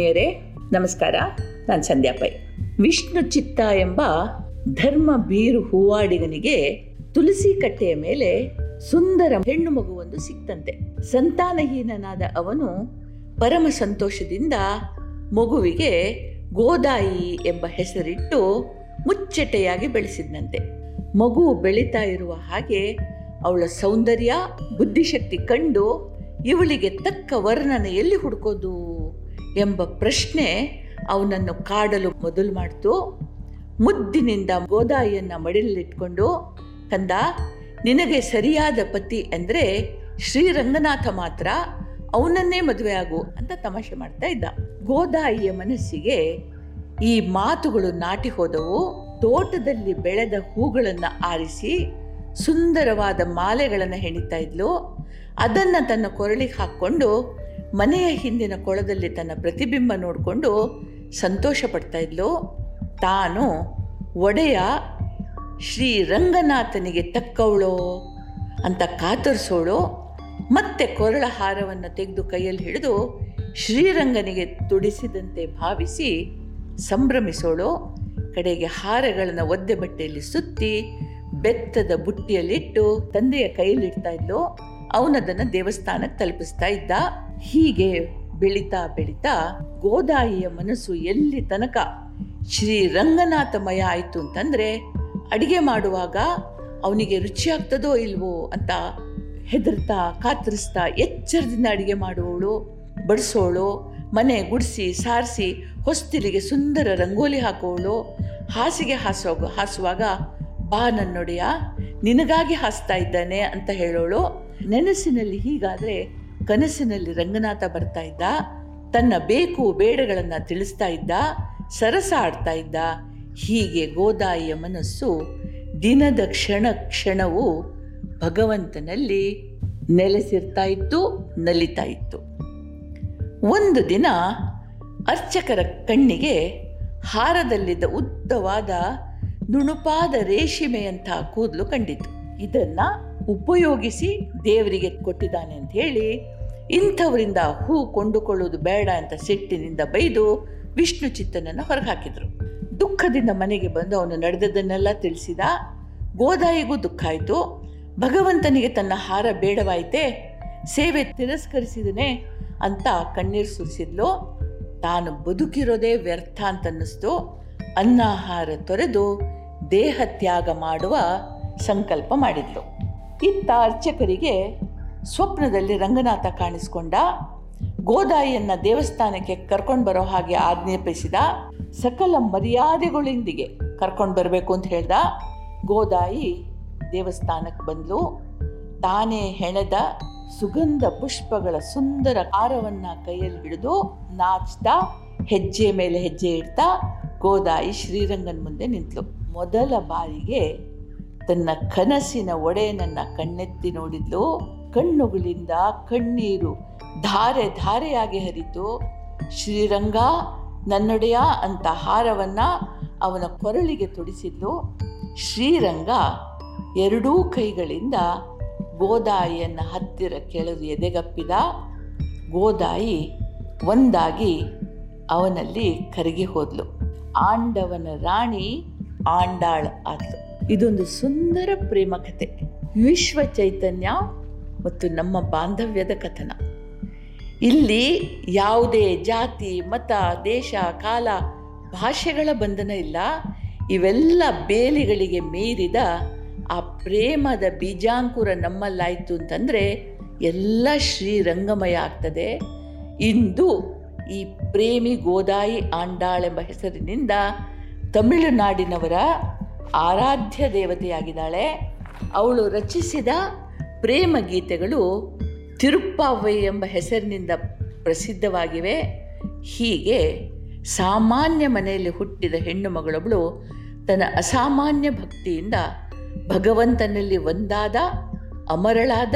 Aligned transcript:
ಆತ್ಮೀಯರೇ, 0.00 0.54
ನಮಸ್ಕಾರ. 0.72 1.14
ನಾನು 1.68 1.82
ಸಂಧ್ಯಾ 1.82 2.12
ಪೈ. 2.12 2.28
ವಿಷ್ಣು 2.80 3.30
ಚಿತ್ತ 3.30 3.60
ಎಂಬ 3.60 4.02
ಧರ್ಮ 4.72 5.16
ಬೀರು 5.16 5.62
ಹೂವಾಡಿಗನಿಗೆ 5.62 6.74
ತುಳಸಿ 7.14 7.60
ಕಟ್ಟೆಯ 7.60 7.94
ಮೇಲೆ 7.94 8.56
ಸುಂದರ 8.90 9.32
ಹೆಣ್ಣು 9.46 9.70
ಮಗುವೊಂದು 9.70 10.18
ಸಿಕ್ತಂತೆ. 10.18 11.02
ಸಂತಾನಹೀನನಾದ 11.02 12.22
ಅವನು 12.36 12.66
ಪರಮ 13.40 13.66
ಸಂತೋಷದಿಂದ 13.70 14.52
ಮಗುವಿಗೆ 15.32 15.92
ಗೋದಾಯಿ 16.52 17.38
ಎಂಬ 17.46 17.66
ಹೆಸರಿಟ್ಟು 17.68 18.64
ಮುಚ್ಚಟೆಯಾಗಿ 19.06 19.86
ಬೆಳೆಸಿದ್ನಂತೆ. 19.86 20.58
ಮಗು 21.18 21.54
ಬೆಳೀತಾ 21.54 22.02
ಇರುವ 22.02 22.32
ಹಾಗೆ 22.32 22.98
ಅವಳ 23.44 23.62
ಸೌಂದರ್ಯ, 23.66 24.32
ಬುದ್ಧಿಶಕ್ತಿ 24.78 25.36
ಕಂಡು 25.36 26.18
ಇವಳಿಗೆ 26.46 26.90
ತಕ್ಕ 26.90 27.32
ವರ್ಣನ 27.36 27.86
ಎಲ್ಲಿ 27.86 28.14
ಹುಡುಕೋದು 28.14 29.00
ಎಂಬ 29.58 29.84
ಪ್ರಶ್ನೆ 29.84 30.46
ಅವನನ್ನು 31.08 31.54
ಕಾಡಲು 31.54 32.10
ಮೊದಲು 32.10 32.52
ಮಾಡ್ತು. 32.54 33.20
ಮುದ್ದಿನಿಂದ 33.80 34.50
ಗೋದಾಯಿಯನ್ನು 34.66 35.42
ಮಡಿಲಲ್ಲಿಟ್ಕೊಂಡು 35.42 36.56
ಕಂದ, 36.90 37.10
ನಿನಗೆ 37.84 38.20
ಸರಿಯಾದ 38.20 38.78
ಪತಿ 38.92 39.22
ಅಂದರೆ 39.22 39.64
ಶ್ರೀರಂಗನಾಥ 40.18 41.08
ಮಾತ್ರ, 41.08 41.46
ಅವನನ್ನೇ 42.14 42.60
ಮದುವೆ 42.60 42.92
ಆಗು 42.92 43.20
ಅಂತ 43.20 43.52
ತಮಾಷೆ 43.54 43.94
ಮಾಡ್ತಾ 43.94 44.26
ಇದ್ದ. 44.26 44.44
ಗೋದಾಯಿಯ 44.84 45.50
ಮನಸ್ಸಿಗೆ 45.52 46.18
ಈ 47.02 47.20
ಮಾತುಗಳು 47.20 47.92
ನಾಟಿ 47.92 48.28
ಹೋದವು. 48.28 48.80
ತೋಟದಲ್ಲಿ 49.20 49.94
ಬೆಳೆದ 49.94 50.32
ಹೂಗಳನ್ನು 50.54 51.26
ಆರಿಸಿ, 51.26 51.74
ಸುಂದರವಾದ 52.34 53.20
ಮಾಲೆಗಳನ್ನು 53.24 53.96
ಹೆಣಿತಾ 53.96 54.36
ಇದ್ಲು. 54.36 55.00
ಅದನ್ನು 55.38 55.88
ತನ್ನ 55.88 56.06
ಕೊರಳಿಗೆ 56.16 56.52
ಹಾಕ್ಕೊಂಡು 56.52 57.36
ಮನೆಯ 57.74 58.06
ಹಿಂದಿನ 58.06 58.52
ಕೊಳದಲ್ಲಿ 58.64 59.08
ತನ್ನ 59.08 59.30
ಪ್ರತಿಬಿಂಬ 59.40 59.92
ನೋಡಿಕೊಂಡು 59.96 60.82
ಸಂತೋಷ 61.12 61.64
ಪಡ್ತಾ 61.72 61.98
ಇದ್ಲು. 61.98 62.58
ತಾನು 63.00 63.42
ಒಡೆಯ 64.18 64.58
ಶ್ರೀ 65.60 66.02
ರಂಗನಾಥನಿಗೆ 66.02 67.02
ತಕ್ಕವಳೋ 67.02 67.76
ಅಂತ 68.64 68.82
ಕಾತರಿಸೋಳು. 68.82 70.00
ಮತ್ತೆ 70.50 70.86
ಕೊರಳ 70.86 71.24
ಹಾರವನ್ನು 71.26 71.94
ತೆಗೆದು 71.94 72.24
ಕೈಯಲ್ಲಿ 72.24 72.64
ಹಿಡಿದು 72.64 73.20
ಶ್ರೀರಂಗನಿಗೆ 73.54 74.46
ತುಡಿಸಿದಂತೆ 74.46 75.46
ಭಾವಿಸಿ 75.46 76.30
ಸಂಭ್ರಮಿಸೋಳು. 76.78 77.96
ಕಡೆಗೆ 78.34 78.64
ಹಾರಗಳನ್ನು 78.64 79.46
ಒದ್ದೆ 79.46 79.74
ಬಟ್ಟೆಯಲ್ಲಿ 79.74 80.20
ಸುತ್ತಿ 80.20 81.00
ಬೆತ್ತದ 81.34 81.90
ಬುಟ್ಟಿಯಲ್ಲಿಟ್ಟು 82.04 83.10
ತಂದೆಯ 83.14 83.48
ಕೈಯಲ್ಲಿಡ್ತಾ 83.48 84.10
ಇದ್ಲು. 84.10 84.58
ಅವನದನ್ನು 84.92 85.52
ದೇವಸ್ಥಾನಕ್ಕೆ 85.52 86.24
ತಲುಪಿಸ್ತಾ 86.24 86.66
ಇದ್ದ. 86.66 86.90
ಹೀಗೆ 87.42 88.00
ಬೆಳೀತಾ 88.38 88.86
ಬೆಳೀತಾ 88.86 89.58
ಗೋದಾಯಿಯ 89.80 90.48
ಮನಸ್ಸು 90.48 90.94
ಎಲ್ಲಿ 90.94 91.40
ತನಕ 91.40 91.76
ಶ್ರೀ 92.50 92.86
ರಂಗನಾಥಮಯ 92.86 93.80
ಆಯಿತು 93.80 94.20
ಅಂತಂದರೆ 94.20 94.76
ಅಡಿಗೆ 95.32 95.58
ಮಾಡುವಾಗ 95.58 96.16
ಅವನಿಗೆ 96.84 97.18
ರುಚಿ 97.18 97.50
ಆಗ್ತದೋ 97.50 97.96
ಇಲ್ವೋ 97.96 98.46
ಅಂತ 98.46 98.70
ಹೆದರ್ತಾ 99.44 100.20
ಕಾತರಿಸ್ತಾ 100.22 100.86
ಎಚ್ಚರದಿಂದ 100.86 101.66
ಅಡಿಗೆ 101.70 101.94
ಮಾಡುವವಳು, 101.94 102.80
ಬಡಿಸೋಳು, 103.06 103.94
ಮನೆ 104.14 104.42
ಗುಡಿಸಿ, 104.42 104.92
ಸಾರಿಸಿ, 104.92 105.64
ಹೊಸ್ತಿಲಿಗೆ 105.82 106.40
ಸುಂದರ 106.40 106.88
ರಂಗೋಲಿ 106.94 107.38
ಹಾಕೋಳು 107.38 108.00
ಹಾಸಿಗೆ 108.50 108.94
ಹಾಸೋ, 108.94 109.34
ಹಾಸುವಾಗ, 109.34 110.02
ಬಾ 110.60 110.90
ನನ್ನೊಡೆಯ, 110.90 111.42
ನಿನಗಾಗಿ 112.02 112.54
ಹಾಸ್ತಾ 112.54 112.94
ಇದ್ದಾನೆ 112.94 113.40
ಅಂತ 113.40 113.70
ಹೇಳೋಳು. 113.72 114.50
ನೆನಸಿನಲ್ಲಿ 114.68 115.38
ಹೀಗಾದರೆ 115.38 116.19
ಕನಸಿನಲ್ಲಿ 116.46 117.12
ರಂಗನಾಥ 117.12 117.64
ಬರ್ತಾ 117.74 118.00
ಇದ್ದ, 118.00 118.22
ತನ್ನ 118.92 119.12
ಬೇಕು 119.26 119.72
ಬೇಡಗಳನ್ನು 119.72 120.46
ತಿಳಿಸ್ತಾ 120.46 120.86
ಇದ್ದ 120.86 121.10
ಸರಸ 121.70 122.12
ಆಡ್ತಾ 122.18 122.52
ಇದ್ದ. 122.52 122.76
ಹೀಗೆ 123.46 123.86
ಗೋದಾಯಿಯ 123.86 124.54
ಮನಸ್ಸು 124.54 125.40
ದಿನದ 125.82 126.20
ಕ್ಷಣ 126.26 126.66
ಕ್ಷಣವು 126.88 127.62
ಭಗವಂತನಲ್ಲಿ 128.18 129.50
ನೆಲೆಸಿರ್ತಾ 129.90 130.64
ಇತ್ತು, 130.64 131.30
ನಲಿತಾ 131.38 131.82
ಇತ್ತು. 131.82 132.18
ಒಂದು 133.46 133.88
ದಿನ 133.88 134.06
ಅರ್ಚಕರ 135.08 135.58
ಕಣ್ಣಿಗೆ 135.62 136.48
ಹಾರದಲ್ಲಿದ್ದ 137.04 137.84
ಉದ್ದವಾದ 137.84 138.70
ನುಣುಪಾದ 139.50 140.14
ರೇಷಿಮೆಯಂತಹ 140.22 141.32
ಕೂದಲು 141.34 141.64
ಕಂಡಿತು. 141.64 142.38
ಇದನ್ನ 142.42 142.80
ಉಪಯೋಗಿಸಿ 143.28 144.30
ದೇವರಿಗೆ 144.44 144.90
ಕೊಟ್ಟಿದ್ದಾನೆ 144.90 145.54
ಅಂತ 145.54 145.70
ಹೇಳಿ 145.72 146.39
ಇಂಥವರಿಂದ 146.70 147.36
ಹೂ 147.36 147.86
ಕೊಂಡುಕೊಳ್ಳುವುದು 147.86 148.58
ಬೇಡ 148.58 148.88
ಅಂತ 148.88 149.12
ಸಿಟ್ಟಿನಿಂದ 149.14 149.80
ಬೈದು 149.92 150.48
ವಿಷ್ಣು 150.74 151.08
ಚಿತ್ತನನ್ನು 151.08 151.62
ಹೊರಗೆ 151.62 151.88
ಹಾಕಿದ್ರು 151.88 152.50
ದುಃಖದಿಂದ 152.80 153.30
ಮನೆಗೆ 153.32 153.68
ಬಂದು 153.68 153.98
ಅವನು 153.98 154.16
ನಡೆದದನ್ನೆಲ್ಲ 154.16 154.88
ತಿಳಿಸಿದ 154.92 155.40
ಗೋದಾಯಿಗೂ 156.16 156.76
ದುಃಖ 156.76 157.04
ಆಯಿತು. 157.08 157.70
ಭಗವಂತನಿಗೆ 158.00 158.68
ತನ್ನ 158.68 158.92
ಹಾರ 158.96 159.26
ಬೇಡವಾಯಿತೆ, 159.40 160.02
ಸೇವೆ 160.64 161.04
ತಿರಸ್ಕರಿಸಿದನೆ 161.04 162.24
ಅಂತ 162.62 162.86
ಕಣ್ಣೀರು 163.16 163.48
ಸುರಿಸಿದ್ಲು. 163.48 164.40
ತಾನು 164.82 165.12
ಬದುಕಿರೋದೇ 165.12 165.96
ವ್ಯರ್ಥ 165.96 166.40
ಅಂತ 166.40 166.66
ಅನ್ನಿಸ್ತು 166.66 167.16
ಅನ್ನಾಹಾರ 167.76 168.48
ತೊರೆದು 168.66 169.20
ದೇಹ 169.70 170.00
ತ್ಯಾಗ 170.04 170.48
ಮಾಡುವ 170.50 170.96
ಸಂಕಲ್ಪ 171.58 172.12
ಮಾಡಿದ್ಲು. 172.14 172.62
ಇತ್ತ 173.26 173.50
ಅರ್ಚಕರಿಗೆ 173.58 174.60
ಸ್ವಪ್ನದಲ್ಲಿ 175.04 175.78
ರಂಗನಾಥ 175.78 176.26
ಕಾಣಿಸಿಕೊಂಡ 176.26 176.94
ಗೋದಾಯಿಯನ್ನು 177.80 178.64
ದೇವಸ್ಥಾನಕ್ಕೆ 178.64 179.36
ಕರ್ಕೊಂಡು 179.36 179.84
ಬರೋ 179.84 180.02
ಹಾಗೆ 180.02 180.34
ಆಜ್ಞಾಪಿಸಿದ 180.34 181.14
ಸಕಲ 181.72 182.14
ಮರ್ಯಾದೆಗಳೊಂದಿಗೆ 182.18 183.48
ಕರ್ಕೊಂಡು 183.78 184.14
ಬರಬೇಕು 184.14 184.54
ಅಂತ 184.54 184.66
ಹೇಳ್ದ. 184.66 184.90
ಗೋದಾಯಿ 185.64 186.44
ದೇವಸ್ಥಾನಕ್ಕೆ 186.92 187.66
ಬಂದ್ಲು. 187.66 188.20
ತಾನೇ 188.82 189.20
ಹೆಣೆದ 189.20 189.72
ಸುಗಂಧ 190.40 190.84
ಪುಷ್ಪಗಳ 190.84 191.58
ಸುಂದರ 191.58 192.16
ಹಾರವನ್ನು 192.34 193.06
ಕೈಯಲ್ಲಿ 193.06 193.42
ಹಿಡಿದು 193.42 193.98
ನಾಚ್ತಾ, 194.12 194.96
ಹೆಜ್ಜೆ 195.26 195.72
ಮೇಲೆ 195.72 195.98
ಹೆಜ್ಜೆ 195.98 196.28
ಇಡ್ತಾ 196.28 196.80
ಗೋದಾಯಿ 197.18 197.72
ಶ್ರೀರಂಗನ 197.72 198.40
ಮುಂದೆ 198.42 198.66
ನಿಂತಳು 198.66 199.32
ಮೊದಲ 199.32 199.78
ಬಾರಿಗೆ 199.78 200.56
ತನ್ನ 201.26 201.50
ಕನಸಿನ 201.74 202.30
ಒಡೆಯನನ್ನ 202.30 202.98
ಕಣ್ಣೆತ್ತಿ 203.16 203.70
ನೋಡಿದ್ಲು. 203.70 204.59
ಕಣ್ಣುಗಳಿಂದ 204.74 205.50
ಕಣ್ಣೀರು 205.88 206.54
ಧಾರೆ 207.02 207.48
ಧಾರೆಯಾಗಿ 207.48 208.18
ಹರಿತು, 208.18 208.80
ಶ್ರೀರಂಗ, 209.30 209.96
ನನ್ನೊಡೆಯ 210.68 211.16
ಅಂತ 211.42 211.66
ಹಾರವನ್ನ 211.66 212.38
ಅವನ 213.02 213.20
ಕೊರಳಿಗೆ 213.20 213.86
ತೊಡಿಸಿದ್ದು 213.86 214.78
ಶ್ರೀರಂಗ, 215.16 215.88
ಎರಡೂ 216.76 217.24
ಕೈಗಳಿಂದ 217.24 217.94
ಗೋದಾಯಿಯನ್ನು 218.78 219.68
ಹತ್ತಿರ 219.68 220.12
ಕೆಳದು 220.28 220.64
ಎದೆಗಪ್ಪಿದ, 220.64 221.30
ಗೋದಾಯಿ 222.32 223.18
ಒಂದಾಗಿ 223.64 224.42
ಅವನಲ್ಲಿ 225.10 225.74
ಕರಗಿ 225.74 226.24
ಹೋದ್ಲು. 226.24 226.64
ಆಂಡವನ 227.12 227.86
ರಾಣಿ 228.00 228.64
ಆಂಡಾಳ್ 229.08 229.66
ಆದ್ಲು. 229.66 230.48
ಇದೊಂದು 230.52 230.84
ಸುಂದರ 230.84 231.48
ಪ್ರೇಮ 231.68 231.94
ಕಥೆ 231.98 232.40
ವಿಶ್ವ 232.82 233.20
ಚೈತನ್ಯ 233.34 233.88
ಮತ್ತು 234.64 234.88
ನಮ್ಮ 234.88 235.20
ಬಾಂಧವ್ಯದ 235.20 235.90
ಕಥನ. 236.02 236.32
ಇಲ್ಲಿ 237.42 238.00
ಯಾವುದೇ 238.28 238.96
ಜಾತಿ, 238.96 239.60
ಮತ, 239.60 239.92
ದೇಶ, 240.24 240.54
ಕಾಲ, 240.82 241.08
ಭಾಷೆಗಳ 241.72 242.28
ಬಂಧನ 242.32 242.70
ಇಲ್ಲ. 242.70 242.96
ಇವೆಲ್ಲ 243.70 244.22
ಬೇಲಿಗಳಿಗೆ 244.46 245.20
ಮೀರಿದ 245.20 245.76
ಆ 246.50 246.60
ಪ್ರೇಮದ 246.60 247.42
ಬೀಜಾಂಕುರ 247.58 248.28
ನಮ್ಮಲ್ಲಾಯಿತು 248.36 249.14
ಅಂತಂದರೆ 249.14 249.96
ಎಲ್ಲ 250.22 250.68
ಶ್ರೀರಂಗಮಯ 250.78 251.74
ಆಗ್ತದೆ. 251.74 252.40
ಇಂದು 253.00 253.80
ಈ 254.12 254.24
ಪ್ರೇಮಿ 254.24 254.94
ಗೋದಾಯಿ 254.94 255.60
ಆಂಡಾಳ್ 255.68 256.24
ಎಂಬ 256.24 256.40
ಹೆಸರಿನಿಂದ 256.40 257.10
ತಮಿಳುನಾಡಿನವರ 257.94 258.92
ಆರಾಧ್ಯ 259.74 260.52
ದೇವತೆಯಾಗಿದ್ದಾಳೆ. 260.52 261.76
ಅವಳು 262.14 262.48
ರಚಿಸಿದ 262.48 263.08
ಪ್ರೇಮ 263.80 264.16
ಗೀತೆಗಳು 264.28 265.18
ತಿರುಪ್ಪಾವೈ 265.58 266.34
ಎಂಬ 266.34 266.64
ಹೆಸರಿನಿಂದ 266.64 267.30
ಪ್ರಸಿದ್ಧವಾಗಿವೆ. 267.82 268.82
ಹೀಗೆ 269.44 270.30
ಸಾಮಾನ್ಯ 270.64 271.46
ಮನೆಯಲ್ಲಿ 271.46 271.88
ಹುಟ್ಟಿದ 271.88 272.34
ಹೆಣ್ಣು 272.34 272.70
ಮಗಳೊಬ್ಬಳು 272.70 273.48
ತನ್ನ 273.86 274.02
ಅಸಾಮಾನ್ಯ 274.16 274.90
ಭಕ್ತಿಯಿಂದ 274.90 275.54
ಭಗವಂತನಲ್ಲಿ 276.26 277.16
ಒಂದಾದ, 277.16 277.76
ಅಮರಳಾದ 278.48 279.14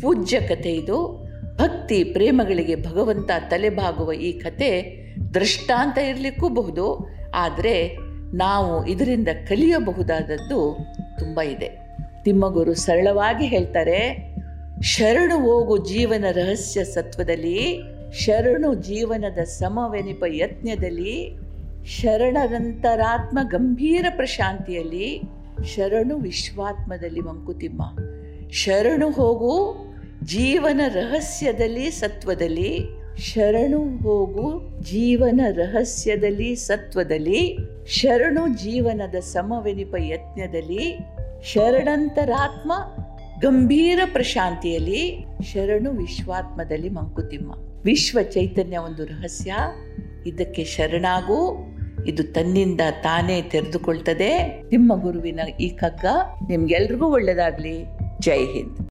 ಪೂಜ್ಯ 0.00 0.40
ಕಥೆ 0.40 0.72
ಇದು. 0.72 1.26
ಭಕ್ತಿ 1.56 2.04
ಪ್ರೇಮಗಳಿಗೆ 2.04 2.74
ಭಗವಂತ 2.74 3.30
ತಲೆಬಾಗುವ 3.50 4.12
ಈ 4.12 4.32
ಕತೆ 4.32 4.96
ದೃಷ್ಟಾಂತ 5.34 5.98
ಇರಲಿಕ್ಕೂ 5.98 6.48
ಬಹುದು 6.48 7.08
ಆದರೆ 7.34 7.96
ನಾವು 8.36 8.86
ಇದರಿಂದ 8.86 9.28
ಕಲಿಯಬಹುದಾದದ್ದು 9.48 10.78
ತುಂಬ 11.18 11.40
ಇದೆ. 11.40 11.85
ತಿಮ್ಮಗುರು 12.26 12.74
ಸರಳವಾಗಿ 12.74 13.46
ಹೇಳ್ತಾರೆ, 13.46 13.98
ಶರಣು 14.82 15.36
ಹೋಗು 15.38 15.74
ಜೀವನ 15.86 16.24
ರಹಸ್ಯ 16.32 16.84
ಸತ್ವದಲ್ಲಿ, 16.84 17.58
ಶರಣು 18.12 18.70
ಜೀವನದ 18.74 19.40
ಸಮವೆನಿಪ 19.44 20.24
ಯತ್ನದಲ್ಲಿ 20.28 21.14
ಶರಣರಂತರಾತ್ಮ 21.84 23.38
ಗಂಭೀರ 23.42 24.06
ಪ್ರಶಾಂತಿಯಲ್ಲಿ, 24.16 25.08
ಶರಣು 25.74 26.14
ವಿಶ್ವಾತ್ಮದಲ್ಲಿ 26.18 27.20
ಮಂಕುತಿಮ್ಮ 27.20 27.82
ಶರಣು 28.52 29.08
ಹೋಗು 29.10 29.54
ಜೀವನ 30.24 30.80
ರಹಸ್ಯದಲ್ಲಿ 30.88 31.90
ಸತ್ವದಲ್ಲಿ, 31.90 32.70
ಶರಣು 33.18 33.80
ಹೋಗು 33.98 34.46
ಜೀವನ 34.82 35.40
ರಹಸ್ಯದಲ್ಲಿ 35.52 36.50
ಸತ್ವದಲ್ಲಿ, 36.68 37.40
ಶರಣು 37.88 38.42
ಜೀವನದ 38.62 39.18
ಸಮವೆನಿಪ 39.34 39.94
ಯತ್ನದಲ್ಲಿ 39.98 40.84
ಶರಣಂತರಾತ್ಮ 41.42 42.72
ಗಂಭೀರ 43.40 44.00
ಪ್ರಶಾಂತಿಯಲ್ಲಿ 44.12 45.26
ಶರಣು 45.52 45.90
ವಿಶ್ವಾತ್ಮದಲ್ಲಿ 45.90 46.88
ಮಂಕುತಿಮ್ಮ. 46.88 47.52
ವಿಶ್ವ 47.84 48.18
ಚೈತನ್ಯ 48.22 48.78
ಒಂದು 48.78 49.04
ರಹಸ್ಯ. 49.04 49.54
ಇದಕ್ಕೆ 50.26 50.64
ಶರಣಾಗು. 50.64 51.56
ಇದು 52.06 52.22
ತನ್ನಿಂದ 52.22 52.80
ತಾನೇ 53.02 53.42
ತೆರೆದುಕೊಳ್ತದೆ. 53.42 54.62
ನಿಮ್ಮ 54.70 55.02
ಗುರುವಿನ 55.02 55.40
ಈ 55.60 55.68
ಕಗ್ಗ 55.68 56.04
ನಿಮ್ಗೆಲ್ರಿಗೂ 56.48 57.06
ಒಳ್ಳೆಯದಾಗಲಿ 57.06 57.84
ಜೈ 58.20 58.38
ಹಿಂದ್. 58.38 58.78